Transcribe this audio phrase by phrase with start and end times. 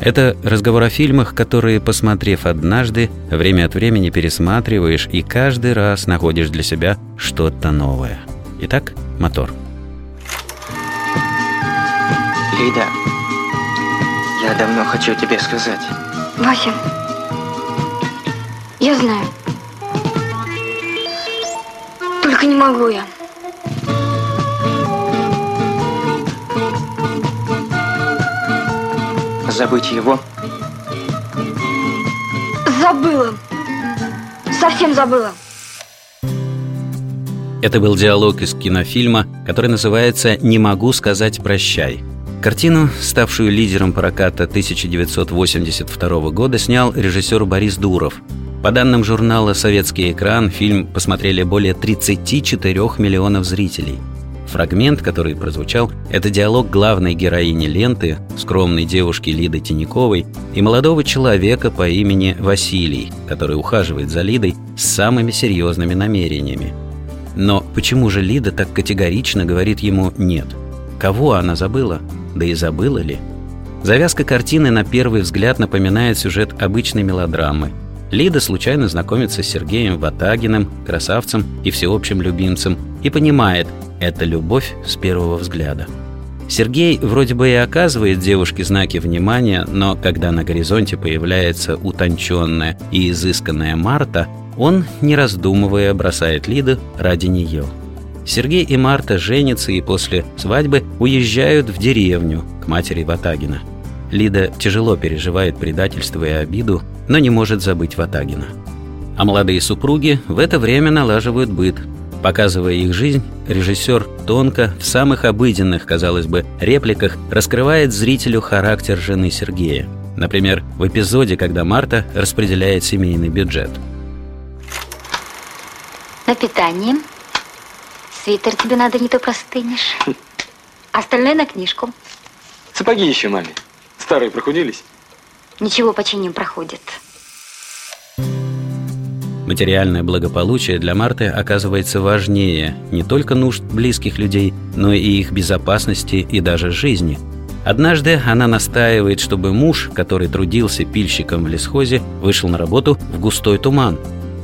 [0.00, 6.50] это разговор о фильмах, которые, посмотрев однажды, время от времени пересматриваешь и каждый раз находишь
[6.50, 8.18] для себя что-то новое.
[8.60, 9.50] Итак, мотор.
[12.58, 12.84] Лида,
[14.42, 15.80] я давно хочу тебе сказать.
[16.38, 16.72] Вася,
[18.80, 19.26] я знаю.
[22.22, 23.04] Только не могу я.
[29.56, 30.20] Забыть его?
[32.78, 33.34] Забыла.
[34.60, 35.32] Совсем забыла.
[37.62, 42.04] Это был диалог из кинофильма, который называется «Не могу сказать прощай».
[42.42, 48.20] Картину, ставшую лидером проката 1982 года, снял режиссер Борис Дуров.
[48.62, 53.98] По данным журнала «Советский экран», фильм посмотрели более 34 миллионов зрителей–
[54.56, 61.70] Фрагмент, который прозвучал, это диалог главной героини ленты, скромной девушки Лиды Тиняковой, и молодого человека
[61.70, 66.72] по имени Василий, который ухаживает за Лидой с самыми серьезными намерениями.
[67.36, 70.46] Но почему же Лида так категорично говорит ему «нет»?
[70.98, 72.00] Кого она забыла?
[72.34, 73.18] Да и забыла ли?
[73.82, 77.72] Завязка картины на первый взгляд напоминает сюжет обычной мелодрамы.
[78.10, 83.66] Лида случайно знакомится с Сергеем Ватагиным, красавцем и всеобщим любимцем, и понимает,
[84.00, 85.86] это любовь с первого взгляда.
[86.48, 93.10] Сергей вроде бы и оказывает девушке знаки внимания, но когда на горизонте появляется утонченная и
[93.10, 97.64] изысканная Марта, он, не раздумывая, бросает Лиду ради нее.
[98.24, 103.60] Сергей и Марта женятся и после свадьбы уезжают в деревню к матери Ватагина.
[104.10, 108.46] Лида тяжело переживает предательство и обиду, но не может забыть Ватагина.
[109.16, 111.76] А молодые супруги в это время налаживают быт,
[112.26, 119.30] Показывая их жизнь, режиссер тонко, в самых обыденных, казалось бы, репликах раскрывает зрителю характер жены
[119.30, 119.88] Сергея.
[120.16, 123.70] Например, в эпизоде, когда Марта распределяет семейный бюджет.
[126.26, 126.96] На питание.
[128.24, 129.96] Свитер тебе надо, не то простынешь.
[130.90, 131.92] Остальное на книжку.
[132.72, 133.54] Сапоги еще маме.
[133.98, 134.82] Старые прохудились?
[135.60, 136.80] Ничего починим проходит.
[139.46, 146.26] Материальное благополучие для Марты оказывается важнее не только нужд близких людей, но и их безопасности
[146.28, 147.18] и даже жизни.
[147.64, 153.58] Однажды она настаивает, чтобы муж, который трудился пильщиком в лесхозе, вышел на работу в густой
[153.58, 153.98] туман.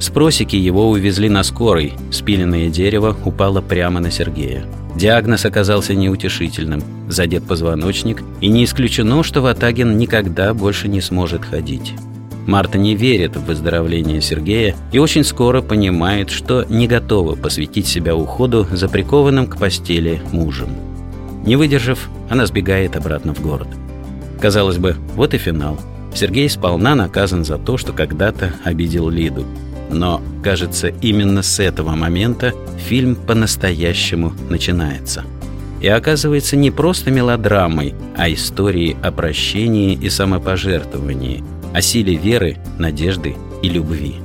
[0.00, 4.64] С просеки его увезли на скорой, спиленное дерево упало прямо на Сергея.
[4.94, 11.94] Диагноз оказался неутешительным, задет позвоночник, и не исключено, что Ватагин никогда больше не сможет ходить.
[12.48, 18.16] Марта не верит в выздоровление Сергея и очень скоро понимает, что не готова посвятить себя
[18.16, 20.70] уходу за прикованным к постели мужем.
[21.44, 23.68] Не выдержав, она сбегает обратно в город.
[24.40, 25.78] Казалось бы, вот и финал.
[26.14, 29.44] Сергей сполна наказан за то, что когда-то обидел Лиду.
[29.90, 35.22] Но, кажется, именно с этого момента фильм по-настоящему начинается.
[35.82, 43.36] И оказывается не просто мелодрамой, а историей о прощении и самопожертвовании– о силе веры, надежды
[43.62, 44.16] и любви.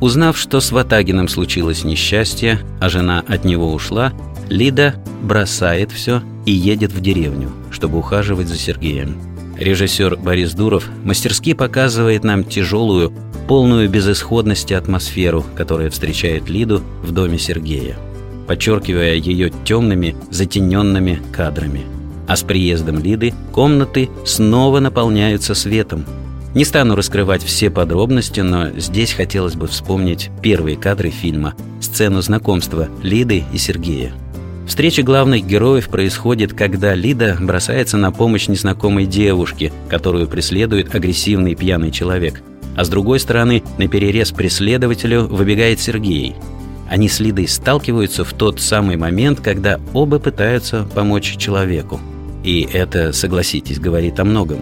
[0.00, 4.12] Узнав, что с Ватагиным случилось несчастье, а жена от него ушла,
[4.48, 9.16] Лида бросает все и едет в деревню, чтобы ухаживать за Сергеем.
[9.58, 13.12] Режиссер Борис Дуров мастерски показывает нам тяжелую,
[13.46, 17.96] полную безысходности атмосферу, которая встречает Лиду в доме Сергея,
[18.46, 21.82] подчеркивая ее темными, затененными кадрами.
[22.26, 26.04] А с приездом Лиды комнаты снова наполняются светом,
[26.54, 32.88] не стану раскрывать все подробности, но здесь хотелось бы вспомнить первые кадры фильма, сцену знакомства
[33.02, 34.12] Лиды и Сергея.
[34.66, 41.90] Встреча главных героев происходит, когда Лида бросается на помощь незнакомой девушке, которую преследует агрессивный пьяный
[41.90, 42.40] человек.
[42.76, 46.34] А с другой стороны, на перерез преследователю выбегает Сергей.
[46.88, 52.00] Они с Лидой сталкиваются в тот самый момент, когда оба пытаются помочь человеку.
[52.42, 54.60] И это, согласитесь, говорит о многом.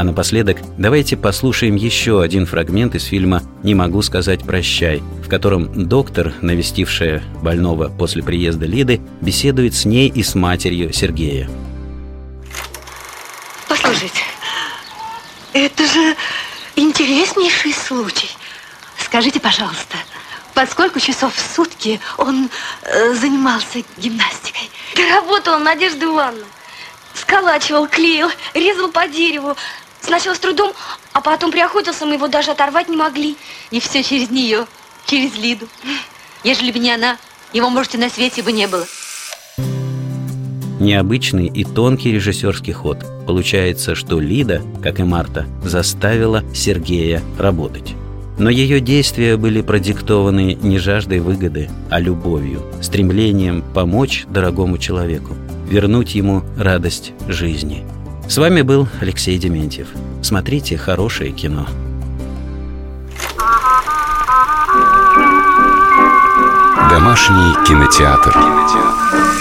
[0.00, 5.86] А напоследок давайте послушаем еще один фрагмент из фильма «Не могу сказать прощай», в котором
[5.88, 11.50] доктор, навестившая больного после приезда Лиды, беседует с ней и с матерью Сергея.
[13.68, 14.22] Послушайте,
[15.52, 16.16] это же
[16.76, 18.30] интереснейший случай.
[18.96, 19.98] Скажите, пожалуйста,
[20.54, 22.48] по сколько часов в сутки он
[22.84, 24.70] э, занимался гимнастикой?
[24.96, 26.46] Да работал он, Надежда Ивановна.
[27.12, 29.56] Сколачивал, клеил, резал по дереву.
[30.00, 30.72] Сначала с трудом,
[31.12, 33.36] а потом приохотился, мы его даже оторвать не могли.
[33.70, 34.66] И все через нее,
[35.06, 35.68] через Лиду.
[36.42, 37.18] Ежели бы не она,
[37.52, 38.86] его, может, и на свете бы не было.
[40.80, 43.04] Необычный и тонкий режиссерский ход.
[43.26, 47.94] Получается, что Лида, как и Марта, заставила Сергея работать.
[48.38, 55.34] Но ее действия были продиктованы не жаждой выгоды, а любовью, стремлением помочь дорогому человеку,
[55.68, 57.84] вернуть ему радость жизни.
[58.30, 59.88] С вами был Алексей Дементьев.
[60.22, 61.66] Смотрите хорошее кино.
[66.88, 68.30] Домашний кинотеатр.
[68.30, 69.39] кинотеатр.